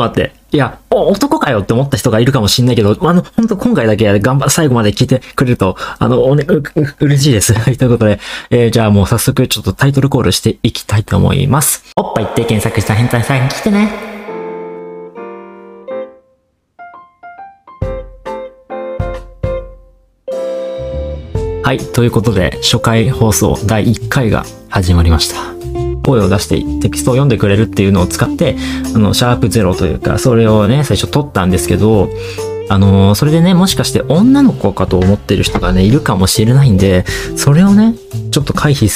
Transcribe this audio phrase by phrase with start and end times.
[0.00, 0.32] と待って。
[0.52, 6.64] いや、男かよって思った人がいるかもしんないけど、あの、本当今回だけ頑張、最後まで聞いてくれると、あの、おね、う、う
[7.00, 7.52] 嬉しいです。
[7.54, 8.18] はい、ということで、
[8.50, 11.92] えー、じゃあもう早速ちょっとタイトルコールしていきたいと思います。
[11.96, 14.10] おっぱいって検索した変態さん来てね。
[21.62, 25.59] はい、ということで、初回放送第1回が始まりました。
[26.10, 28.56] 声を出してテキストを読んでくれるっていうのを使って、
[28.94, 32.08] あの、シャープゼロというか、それをね、最初取ったんですけど、
[32.68, 37.04] あのーそれでね、もしかして女の子かと思ってる人がね、いるかもしれないんで、
[37.36, 37.94] それをね、
[38.30, 38.88] ちょっと回避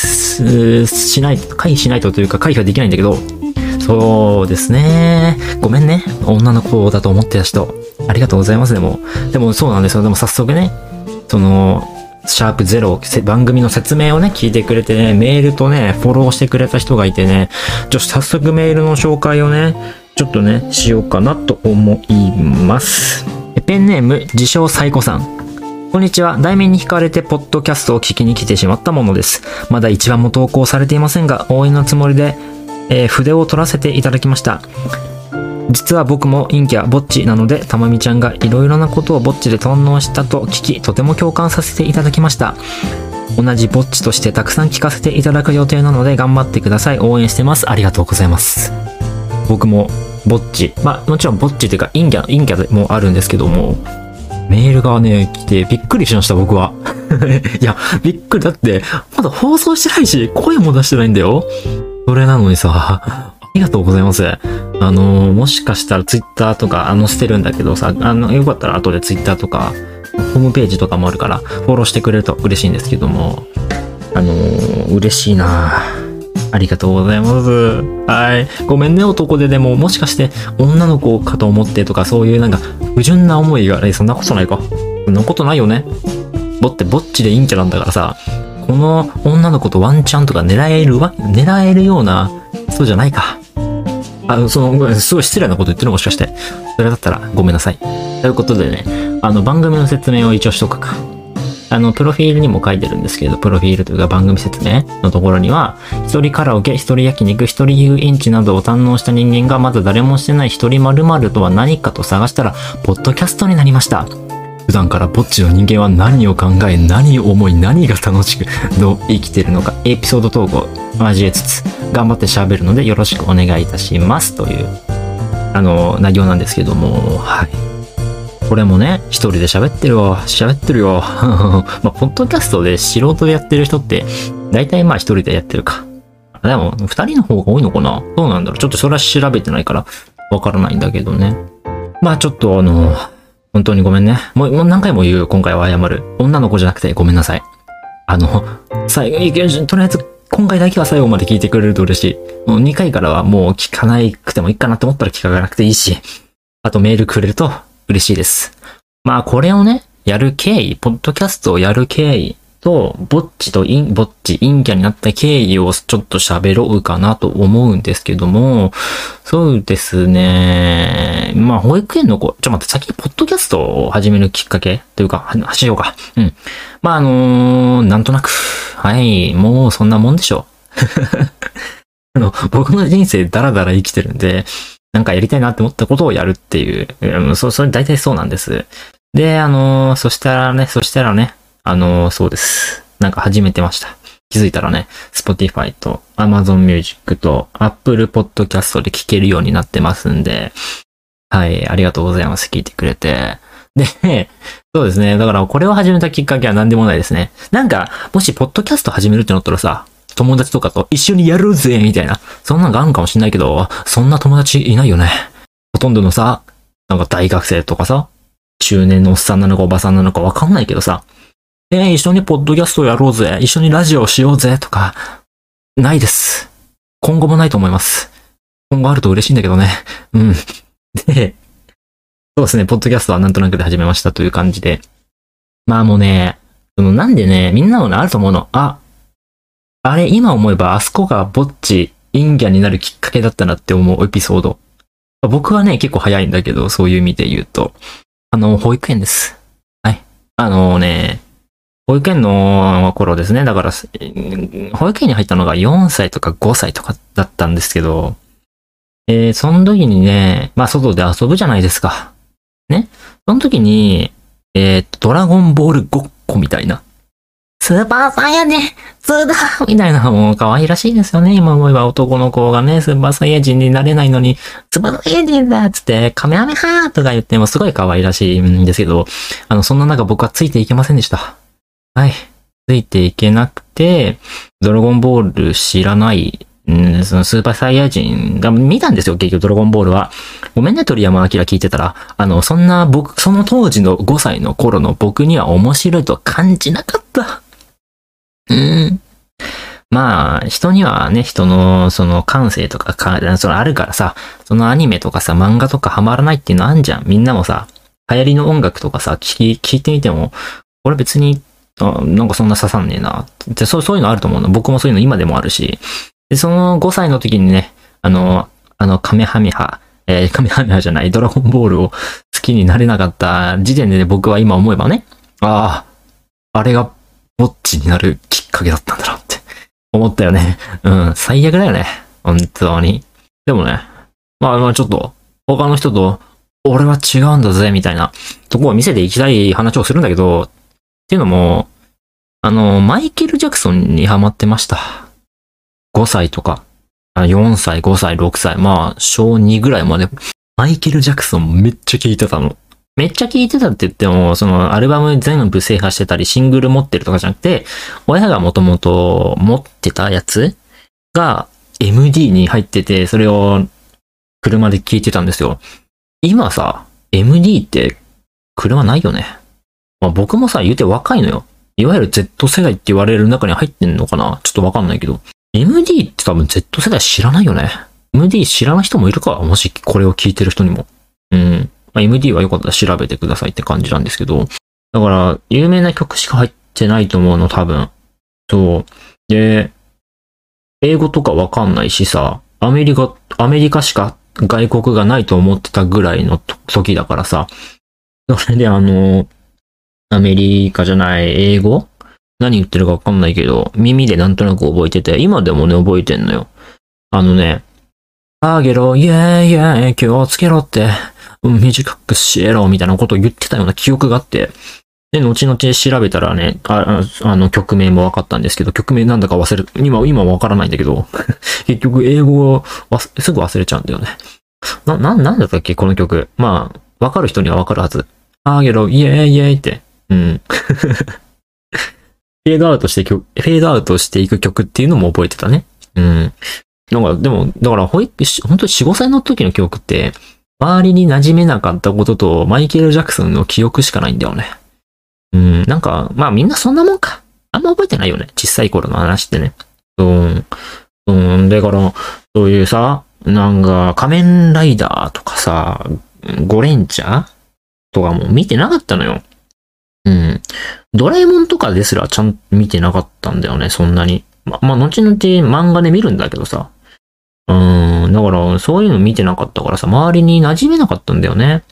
[0.87, 3.17] しない、回避しないとというか、回避はできないんだけど、
[3.81, 5.37] そうですね。
[5.61, 6.05] ごめんね。
[6.25, 7.75] 女の子だと思ってた人。
[8.09, 9.01] ありがとうございます、でも。
[9.33, 10.03] でもそうなんですよ。
[10.03, 10.71] でも早速ね、
[11.29, 11.94] その、
[12.27, 17.49] シャープゼロ、番組の説明をね、聞いてくれてね、メールとね、フォローしてくれた人がいてね、
[17.91, 19.75] ちょっと早速メールの紹介をね、
[20.17, 23.27] ちょっとね、しようかなと思います。
[23.67, 25.35] ペンネーム、自称サイコさん。
[25.93, 26.39] こんにちは。
[26.39, 29.43] 題名に惹かれて、ポッドキャストを聞きに来てしまったものです。
[29.71, 32.37] まだ一番も投稿されていませんが、応援のつもりで、
[32.91, 34.61] えー筆を取らせていただきました。
[35.71, 42.55] 実は僕も陰キャぼっちなのでたまみちゃんがいろいろなことをぼっちで堪能したと聞きとても共感させていただきました。
[43.37, 46.99] 同じぼっちとしてたくさん聞かせていただく予定なので頑張ってください。
[47.01, 47.69] 応援してます。
[47.69, 48.73] ありがとうございます。
[49.49, 49.89] 僕も
[50.27, 50.73] ぼっち。
[50.85, 53.77] まあもちろんぼっちというか陰キャ陰キャでもあるんですけども
[54.49, 56.73] メールがね来てびっくりしました僕は。
[57.61, 58.45] いやびっくり。
[58.45, 58.83] だって
[59.17, 61.45] まだ放送してないし声も出してないんだよ。
[62.07, 64.27] それなのにさありがとうございます。
[64.27, 69.73] あのもしかしたらツイッターとか、あの、捨てるんだけどさ、あの、よかったら後でツイッターとか、
[70.35, 73.47] ホームページとかもあるから、フォローしてくれると嬉しいんですけども、
[74.13, 74.33] あの
[74.97, 75.83] 嬉しいな
[76.51, 77.51] ありがとうございます。
[78.09, 78.49] はい。
[78.67, 82.59] ごめんね、男ででも、もしかして女の子かと思ってとか、そういうなんか、
[82.97, 84.59] 不純な思いが、え、そんなことないか。
[85.05, 85.85] そんなことないよね。
[86.61, 88.17] ぼって、ぼっちで陰キャなんだからさ、
[88.67, 92.33] この女の子とワンチャンとか狙えるわ、狙えるような
[92.69, 93.39] 人じゃないか。
[94.29, 96.29] あの、その、すごい失礼なこと言ってるのもしかして。
[96.77, 97.77] それだったらごめんなさい。
[97.77, 98.85] ということでね、
[99.23, 100.95] あの、番組の説明を一応しとくか。
[101.71, 105.77] あの、プロフィールにも書いてるんですけど、プロフィールというか番組説明のところには、
[106.07, 112.55] 一人カラオケ、一人焼肉、一人遊園地などを堪能した人間がまだ誰もしてない一人〇〇とは何かと探したら、
[112.85, 114.07] ポッドキャストになりました。
[114.67, 118.47] 普段からぼっちの人間は何を考え、何を思い、何が楽しく、
[118.81, 124.35] どう生きてるのか、エピソード投稿交えつつ、頑張って喋るのでよろしくお願いいたします。
[124.35, 124.67] という、
[125.53, 127.49] あの、内容なんですけども、はい。
[128.49, 131.03] これもね、一人で喋ってるわ、喋ってるよ。
[131.03, 134.05] まあ、ポッドキャストで素人でやってる人って、
[134.53, 135.85] 大体まあ一人でやってるか。
[136.43, 139.87] でも、二人の方が多いのかなどうなんだろうちょっとそれは調べてないから、
[140.31, 141.37] わからないんだけどね。
[142.03, 142.95] まあちょっとあの、
[143.55, 144.19] 本当にごめんね。
[144.35, 146.03] もう、もう何回も言う、今回は謝る。
[146.19, 147.43] 女の子じゃなくてごめんなさい。
[148.09, 148.45] あの、
[148.89, 152.05] 最後、とりあえず、今回だけは最後まで聞いてくれると嬉し
[152.47, 152.51] い。
[152.51, 155.97] もう2回からはもう聞かなくてもいいかなって思ったら聞かなくていいし、
[156.65, 157.53] あとメールくれると
[157.87, 158.59] 嬉しいです。
[159.05, 168.73] まあこれをね、やる経緯、ポッドキャストをやる経緯と、ぼっちとイン、ぼっち、陰キャになった経緯をちょっと喋ろうかなと思うんですけども、
[169.23, 171.35] そうですね。
[171.37, 175.95] まあ、保育園の子、ちょ、待って、先にポッドキャストを始めるきっかけというか、はしようか。
[176.17, 176.33] うん。
[176.81, 178.31] まあ、あのーなんとなく、
[178.77, 180.47] はい、もうそんなもんでしょ
[182.15, 182.17] う。
[182.17, 184.47] あの、僕の人生ダラダラ生きてるんで、
[184.95, 188.65] なんかやりたいなって思ったことをやるっていう、うんそ、それ大体そうなんです。
[189.13, 191.35] で、あのーそしたらね、そしたらね、
[191.67, 192.85] あのそうです。
[193.01, 193.97] なんか始めてました。
[194.29, 200.53] 気づいたらね、Spotify と Amazon Music と Apple Podcast で聴けるようになってますんで、
[201.31, 202.51] はい、ありがとうございます。
[202.53, 203.39] 聞いてくれて。
[203.75, 204.29] で、
[204.75, 205.17] そうですね。
[205.17, 207.33] だからこれを始めたきっかけは何でもないですね。
[207.51, 209.87] なんか、もしポッドキャスト始めるってなったらさ、
[210.17, 212.21] 友達とかと一緒にやるぜみたいな。
[212.43, 215.09] そんなのがあるかもしんないけど、そんな友達いないよね。
[215.73, 216.43] ほとんどのさ、
[216.89, 218.09] なんか大学生とかさ、
[218.61, 221.03] 中年のおっさんなのかおばさんなのかわかんないけどさ、
[221.77, 224.95] え、一緒にポッドキャストやろうぜ、一緒にラジオしようぜとか、
[225.77, 226.49] ないです。
[227.01, 228.13] 今後もないと思います。
[228.71, 229.69] 今後あると嬉しいんだけどね。
[230.13, 230.33] うん。
[231.07, 231.35] で、
[232.37, 234.81] そうですね、ポッドキャストはなんとなくで始めましたという感じで。
[235.67, 236.39] まあもうね、
[236.79, 238.49] そのなんでね、みんなもね、あると思うの。
[238.53, 238.79] あ、
[239.83, 244.59] あれ、今思えばあそこがぼっち、陰キャになるきっかけだったなって思うエピソード。
[245.23, 247.73] 僕はね、結構早いんだけど、そういう意味で言うと。
[248.31, 249.37] あの、保育園です。
[249.83, 250.03] はい。
[250.37, 251.21] あのね、
[251.87, 253.45] 保育園の頃ですね。
[253.45, 253.71] だから、
[254.73, 258.17] 保育園に入ったのが4歳とか5歳とかだったんですけど、
[259.07, 262.13] えー、その時にね、まあ外で遊ぶじゃないですか。
[262.71, 262.89] ね。
[263.27, 264.13] その時に、
[264.55, 266.83] えー、ドラゴンボールごっこみたいな。
[267.61, 268.61] スーパーサイヤ人、
[269.01, 269.35] ツーだ
[269.67, 271.35] みたいな、もう可愛らしいですよね。
[271.35, 274.37] 今思えば男の子がね、スーパーサイヤ人になれないのに、
[274.71, 279.07] スーパーサイヤ人だっつって、かめはめ波ーとか言ってもすごい可愛らしいんですけど、
[279.49, 281.37] あの、そんな中僕はついていけませんでした。
[281.95, 282.13] はい。
[282.67, 284.19] ついていけなくて、
[284.61, 290.11] ドラゴンボール知らないうん、そのスーパーサイヤ人が見たんですよ、結局ドラゴンボールは。
[290.55, 291.95] ごめんね、鳥山明聞いてたら。
[292.17, 297.43] あの、そんな僕、その当時の5歳の頃の僕には面白いと感じなかった。
[298.49, 299.01] うん。
[299.91, 304.15] まあ、人にはね、人のその感性とかか、そのあるからさ、
[304.45, 307.05] そのアニメとかさ、漫画とかハマらないっていうのあんじゃん。
[307.07, 307.69] みんなもさ、
[308.11, 310.33] 流行りの音楽とかさ、聞き、聞いてみても、
[310.83, 311.43] 俺別に、
[311.81, 313.27] あなんかそんな刺さんねえな。
[313.67, 314.49] そう、そういうのあると思うの。
[314.49, 315.79] 僕もそういうの今でもあるし。
[316.29, 317.73] で、その5歳の時にね、
[318.03, 318.49] あの、
[318.79, 321.95] あの、カメハメハ、えー、カメハメハじゃない、ドラゴンボールを好
[322.43, 325.05] きになれなかった時点で、ね、僕は今思えばね、
[325.41, 325.85] あ
[326.53, 326.91] あ、あれが
[327.37, 329.37] ぼっちになるきっかけだったんだなって
[329.93, 330.59] 思ったよね。
[330.83, 331.87] うん、最悪だよね。
[332.23, 333.05] 本当に。
[333.47, 333.81] でもね、
[334.41, 335.13] まあまあちょっと、
[335.47, 336.21] 他の人と、
[336.67, 338.13] 俺は違うんだぜ、みたいな
[338.49, 340.49] とこを見せていきたい話をするんだけど、
[341.05, 341.69] っていうのも、
[342.41, 344.79] あの、マイケル・ジャクソンにハマってました。
[345.97, 346.63] 5歳とか、
[347.15, 350.09] 4歳、5歳、6歳、まあ、小2ぐらいまで、
[350.57, 352.57] マイケル・ジャクソンめっちゃ聴いてたの。
[352.97, 357.67] めっちゃ聴いてたって言っても、そのアルバム全部制覇してたり、シングル持ってるとかじゃなくて、
[358.07, 360.57] 親がもともと持ってたやつ
[361.13, 361.49] が
[361.81, 363.67] MD に入ってて、それを
[364.41, 365.61] 車で聴いてたんですよ。
[366.23, 367.97] 今さ、MD って
[368.55, 369.39] 車ないよね。
[370.05, 371.47] まあ、僕もさ、言うて若いのよ。
[371.79, 374.39] いわゆる Z 世代って言われる中に入ってんのかな？
[374.43, 375.21] ちょっとわかんないけど。
[375.55, 377.71] MD って多分 Z 世代知らないよね。
[378.13, 379.37] MD 知らない人もいるか？
[379.37, 380.87] もしこれを聞いてる人にも。
[381.31, 381.71] うん。
[381.95, 384.47] まあ、MD はよかったら調べてくださいって感じなんですけど。
[384.93, 387.89] だから、有名な曲しか入ってないと思うの、多分。
[388.51, 388.87] そう。
[389.29, 389.73] で、
[390.83, 397.47] 英語とかわかんないしさ、アメリカ、アメリカしか外国がないと思ってたぐらいの時だからさ。
[398.39, 399.27] それであの、
[400.15, 401.89] アメリカじゃない英語？
[402.39, 406.47] 何言ってるかわかんないけど、耳でなんとなく覚えてて、今でもね、覚えてんのよ。
[407.11, 407.63] あのね、
[408.41, 410.89] あげろ、イェーイイェーイ、気をつけろって、
[411.43, 414.51] 短くしろ、みたいなことを言ってたような記憶があって、
[415.13, 421.07] で、後々調べたらね、ああの、曲名も分かったんですけど、曲名なんだか忘れる、今、今分からないんだけど、
[421.67, 422.65] 結局英語を
[422.99, 424.09] すぐ忘れちゃうんだよね。
[424.87, 426.29] な、な、なんだったっけこの曲。
[426.37, 428.07] まあ、分かる人には分かるはず。
[428.45, 429.84] あげろ、イェーイイェーイって。
[430.11, 430.41] うん。
[432.47, 435.65] フェードアウトして曲、フェードアウトしていく曲っていうのも覚えてたね。
[435.95, 436.33] うん。
[436.91, 438.11] なんか、でも、だから、ほい、
[438.47, 440.13] 本当に4、5歳の時の記憶って、
[440.61, 444.51] 周りに馴染めなかったことと、マイケル・ジャクソンの記憶しかないんだよね。
[445.33, 447.23] うん、なんか、まあみんなそんなもんか。
[447.51, 448.29] あんま覚えてないよね。
[448.37, 449.53] 小さい頃の話ってね。
[449.99, 450.47] うん。
[451.07, 451.93] うん、だから、
[452.35, 455.87] そういうさ、なんか、仮面ライダーとかさ、
[456.47, 457.27] ゴレンチャー
[457.93, 459.23] とかも見てなかったのよ。
[460.05, 460.43] うん。
[460.93, 464.25] ドラえもんとかですらちゃんと見てなかったんだよね、そんなに。
[464.45, 466.71] ま、まあ、後々漫画で見るんだけどさ。
[467.47, 467.55] う
[468.09, 471.63] ん、だから、そういうの見てなかったからさ、周りに馴染めなかったんだよね。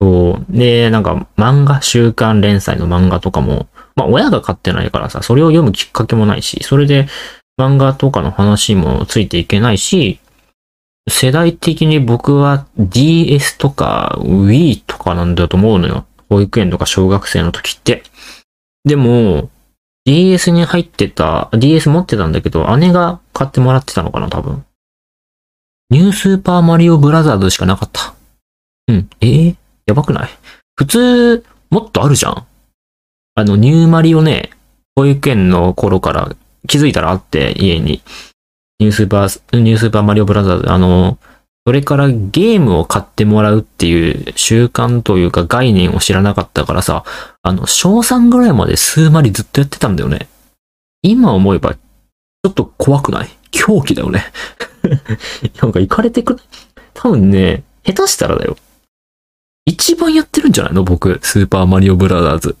[0.00, 0.46] そう。
[0.48, 7.06] で、なんか、漫画、週刊連載の漫画とかも、まあ、親が買ってないからさ、それを読むきっかけもないし、それで、
[7.58, 10.18] 漫画とかの話もついていけないし、
[11.08, 16.06] 世代的に僕は DS とか Wii とかなんだと思うのよ。
[16.34, 18.02] 保育園とか小学生の時って。
[18.84, 19.50] でも、
[20.04, 24.64] DS に入ってた、DS 持ってたんだけど、姉が買ってもらってたのかな、多分。
[25.90, 28.14] ニュースーパーマリオブラザーズしかなかった。
[28.88, 29.08] うん。
[29.20, 30.30] えー、やばくない？
[30.74, 32.46] 普通、もっとあるじゃん。
[33.36, 34.50] あの、ニューマリオね、
[34.96, 36.34] 保育園の頃から
[36.66, 38.02] 気づいたらあって、家に。
[38.80, 41.16] ニュースーパー、ニュースーパーマリオブラザーズ、あの、
[41.66, 47.04] それからゲームを買ってもらうっていう習慣というか概念を知らなかったからさ、
[47.42, 50.28] あの、小3ぐらいまで数マリずっとやってたんだよね。
[51.02, 53.30] 今思えば、ちょっと怖くない？
[53.50, 54.24] 狂気だよね。
[55.62, 56.38] なんか行かれてく
[56.92, 58.58] 多分ね、下手したらだよ。
[59.64, 60.84] 一番やってるんじゃないの？
[60.84, 62.56] 僕、スーパーマリオブラザーズ。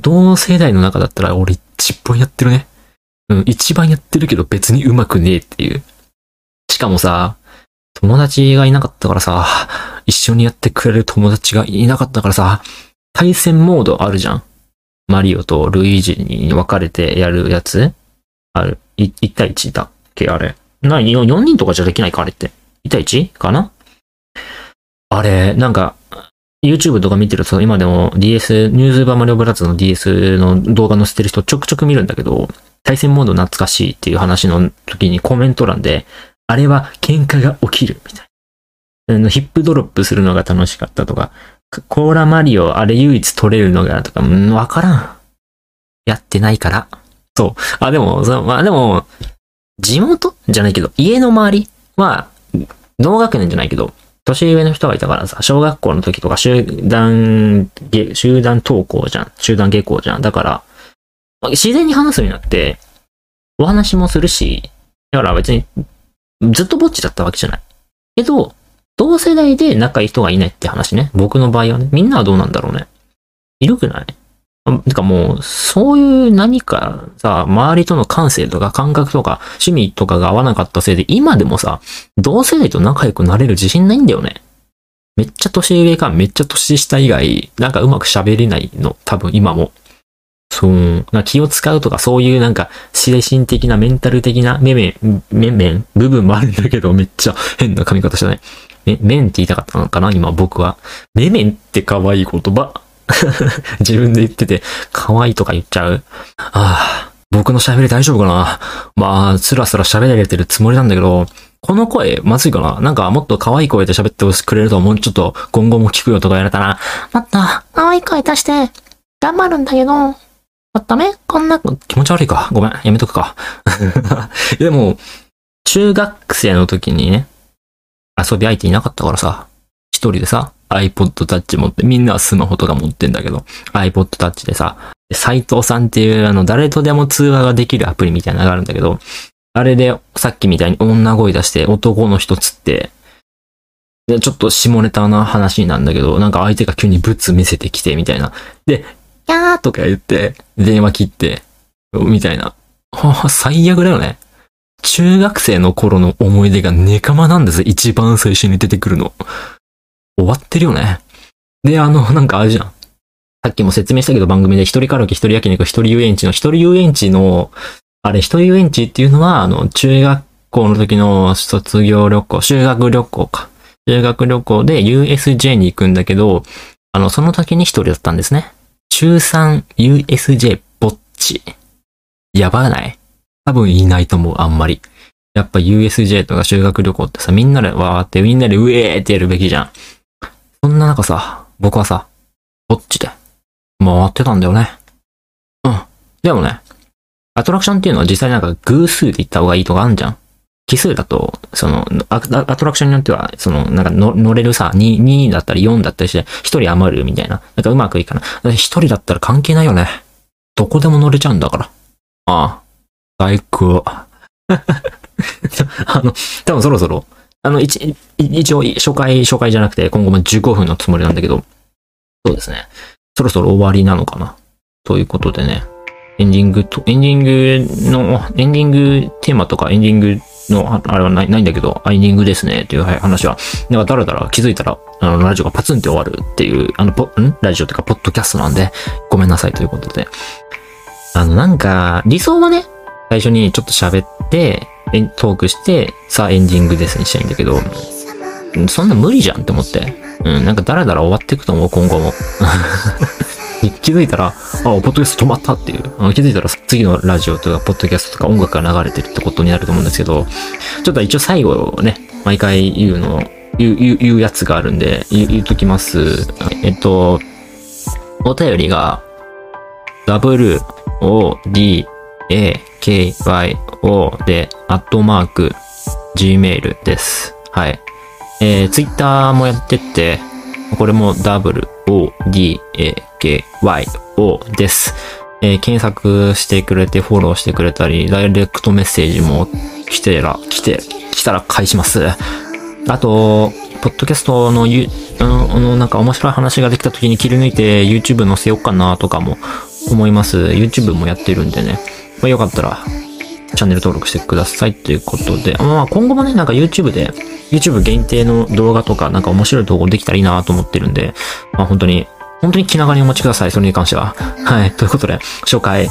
[0.00, 2.66] 同世代の中だったら俺一番やってるね。
[3.28, 5.82] うん、一番やってるけど別に上手くねえっていう。
[6.70, 7.36] しかもさ、
[8.00, 9.46] 友達がいなかったからさ、
[10.04, 12.62] 一緒にやってくれる友達がいなかったからさ、
[13.12, 14.42] 対戦モードあるじゃん。
[15.08, 17.92] マリオとルイージに分かれてやるやつ
[18.52, 18.78] ある。
[18.98, 20.54] 1対1だっけあれ。
[20.82, 22.50] な、4人とかじゃできないかあれって。
[22.84, 23.70] 1対1かな？
[25.08, 25.94] あれ、なんか、
[26.62, 32.48] YouTube とか見てると今でも DS、ニュースバーマリオブラザーの DS の動画載せてる人ちょくちょく見るんだけど、
[32.82, 36.06] 対戦モード懐かしいっていう話の時にコメント欄で、
[36.46, 38.26] あれは喧嘩が起きるみたい
[39.08, 39.14] な。
[39.16, 41.30] あのヒップドロップするのが楽しかったとか、
[41.88, 45.16] コーラマリオあれ唯一取れるのがとか、うん、わからん。
[46.06, 46.88] やってないから。
[47.36, 47.60] そう。
[47.80, 49.06] あ、でも、まあでも、
[49.78, 50.34] 地元？
[50.48, 52.28] じゃないけど、家の周りは、
[52.98, 53.92] 同学年じゃないけど、
[54.24, 57.70] 年上の人がいたからさ、小学校の時とか集団、
[58.14, 59.32] 集団登校じゃん。
[59.36, 60.22] 集団下校じゃん。
[60.22, 60.62] だから、
[61.50, 62.78] 自然に話すようになって、
[63.58, 64.70] お話もするし、
[65.10, 65.64] だから別に、
[66.42, 67.60] ずっとぼっちだったわけじゃない。
[68.16, 68.54] けど、
[68.96, 71.10] 同世代で仲いい人がいないって話ね。
[71.14, 71.88] 僕の場合はね。
[71.92, 72.86] みんなはどうなんだろうね。
[73.60, 74.06] いるくない？
[74.88, 81.80] てかもう、そういう何かさ、周りとの感性とか感覚とか趣味とかが合わなかったせいで、今でもさ、
[82.16, 84.42] 同世代と仲良くなれる自信ないんだよね。
[85.14, 89.72] めっちゃ年上かめっちゃ年下以外、なんかうまく喋れないの、多分今も。
[90.56, 94.96] そう、な気を使うとかそういうなんか精神的なメンタル的なめめ、
[95.30, 98.40] めめ部分もあるんだけど、めっちゃ変な髪型したね。
[98.86, 100.78] め、めんって言いたかったのかな今僕は。
[101.14, 102.80] めめんって可愛い言葉。
[103.80, 106.02] 自分で言ってて、可愛いとか言っちゃう？
[106.38, 108.58] ああ、僕の喋り大丈夫かな？
[108.96, 111.26] まあ、スラスラ喋られてるつもりなんだけど、
[111.60, 112.80] この声、まずいかな？
[112.80, 114.98] なんかもっと可愛い声で喋ってくれるともう？
[114.98, 116.78] ちょっと今後も聞くよとか言われたら、
[117.12, 118.70] また、可愛い声出して、
[119.20, 120.14] 頑張るんだけど、
[120.80, 122.48] ダメこんな、気持ち悪いか。
[122.52, 123.34] ごめん、やめとくか。
[124.58, 124.98] でも、
[125.64, 127.26] 中学生の時にね、
[128.16, 129.46] 遊び相手いなかったからさ、
[129.92, 134.76] 一人でさ、iPod Touch 持って、みんなはスマホとか持ってんだけど、iPod Touch でさ、
[135.12, 138.98] 斎藤さんっていうあの、誰とでも通話ができるアプリみたいなのがあるんだけど、
[139.52, 142.90] あれでさっきみたいに女声出して男の人つって、
[144.06, 148.32] で、ちょっと下ネタな話なんだけど、なんか相手が急にブツ見せてきて、みたいな。
[148.66, 148.84] で、
[149.26, 151.42] やーとか言って、電話切って、
[151.92, 152.54] みたいな。
[152.92, 154.18] はあ、最悪だよね。
[154.82, 157.62] 中学生の頃の思い出がネカマなんです。
[157.62, 159.12] 一番最初に出てくるの。
[160.16, 161.00] 終わってるよね。
[161.64, 162.72] で、あの、なんかあれじゃん。
[163.44, 167.50] さっきも説明したけど番組で一人カラオケ、一人焼肉、一人遊園地の一人遊園地の、
[168.02, 173.48] あれ、一人遊園地っていうのは、あの、中学校の時の卒業旅行、修学旅行か。
[173.88, 176.42] 修学旅行で USJ に行くんだけど、
[176.92, 178.52] あの、その時に一人だったんですね。
[178.88, 181.42] 中3 USJ ぼっち。
[182.32, 182.98] やばない？
[183.44, 184.80] 多分いないと思う、あんまり。
[185.34, 189.70] やっぱ USJ とか修学旅行ってさ、みんなでわーって、みんなでウェーってやるべきじゃん。
[190.62, 192.06] そんな中さ、僕はさ、
[192.68, 193.08] ぼっちで
[193.78, 194.70] 回ってたんだよね。
[195.64, 195.80] うん。
[196.22, 196.60] でもね、
[197.34, 200.16] アトラクションっていうのは実際なんか偶数で行った方がいいとかあんじゃん。
[200.66, 207.40] 奇数だと、そのア、トラクションによっては、その、なんか乗れるさ、2、2だったり4だったりして、1人余るみたいな。
[207.54, 208.24] なんかうまくいかない。
[208.44, 209.88] 1人だったら関係ないよね。
[210.56, 211.70] どこでも乗れちゃうんだから。
[212.26, 212.60] ああ。
[213.18, 213.84] 最高。
[213.86, 214.02] あ
[216.02, 216.12] の、
[216.44, 217.04] 多分そろそろ、
[217.42, 221.44] あの、一、一応、初回、初回じゃなくて、今後も15分のつもりなんだけど、
[222.26, 222.66] そうですね。
[223.16, 224.34] そろそろ終わりなのかな。
[224.84, 225.62] ということでね、
[226.18, 230.20] エンディングと、エンディングの、エンディングテーマとかエンディング
[230.52, 233.36] の、あれはないないんだけど、エンディングですね、っていう話は、
[233.70, 237.36] なんかだらだら気づいたら、あの、ラジオがパツンって終わるっていう、あの、ポ、ん？
[237.40, 238.72] ラジオっていうか、ポッドキャストなんで、
[239.10, 240.08] ごめんなさいということで。
[241.14, 242.64] あの、なんか、理想はね、
[243.08, 244.66] 最初にちょっと喋って、
[245.16, 247.60] トークして、さあエンディングですにしたいんだけど、
[248.68, 249.94] そんな無理じゃんって思って。
[250.24, 252.12] うん、なんかだらだら終わっていくと思う、今後も。
[253.70, 254.32] 気づいたら、あ、
[254.62, 255.82] ポッドキャスト止まったっていう。
[256.14, 260.26] 気づいたら次のラジオとか、ポッドキャストとか音楽が流れてるってことになると思うんですけど、
[260.84, 263.22] ちょっと一応最後ね、毎回言うの、
[263.58, 266.26] 言う、言う、言うやつがあるんで、言言うときます。
[266.62, 267.20] えっと、
[268.24, 269.02] お便りが、
[270.06, 270.60] w,
[271.00, 271.86] o, d,
[272.30, 275.52] a, k, y, o で、アットマーク、
[276.16, 277.34] gmail です。
[277.52, 277.80] はい。
[278.40, 280.20] えー、ツイッターもやってて、
[280.76, 284.94] これも w, o, d, a, k, y, o です。
[285.42, 289.48] えー、検索してくれて、フォローしてくれたり、ダイレクトメッセージも
[289.88, 290.80] 来てら、来て、
[291.12, 292.06] 来たら返します。
[292.88, 293.52] あと、
[293.82, 294.88] ポッドキャストのゆ、
[295.20, 299.38] あの、なんか面白い話ができた時に切り抜いて YouTube 載せようかなとかも
[299.90, 300.38] 思います。
[300.38, 301.78] YouTube もやってるんでね。
[302.20, 302.78] まあ、よかったら、
[303.54, 307.12] チャンネル登録してくださいということで、まあ今後もね、なんか YouTube で、
[307.50, 311.14] YouTube 限定の動画とか、なんか面白い動画できたらいいなと思ってるんで、
[311.52, 312.06] まあ本当に、
[312.40, 314.14] 本当に気長にお待ちください、それに関しては。
[314.44, 314.72] はい。
[314.72, 315.88] ということで、紹介、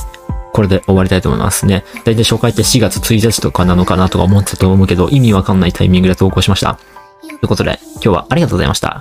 [0.53, 1.83] これで終わりたいと思いますね。
[2.03, 6.77] だいたい紹介って4月1日とかなのかなとか思ってたと思うけど、意味わかんないタイミングで投稿しました。
[7.21, 8.93] ということで、今日はありがとうございました。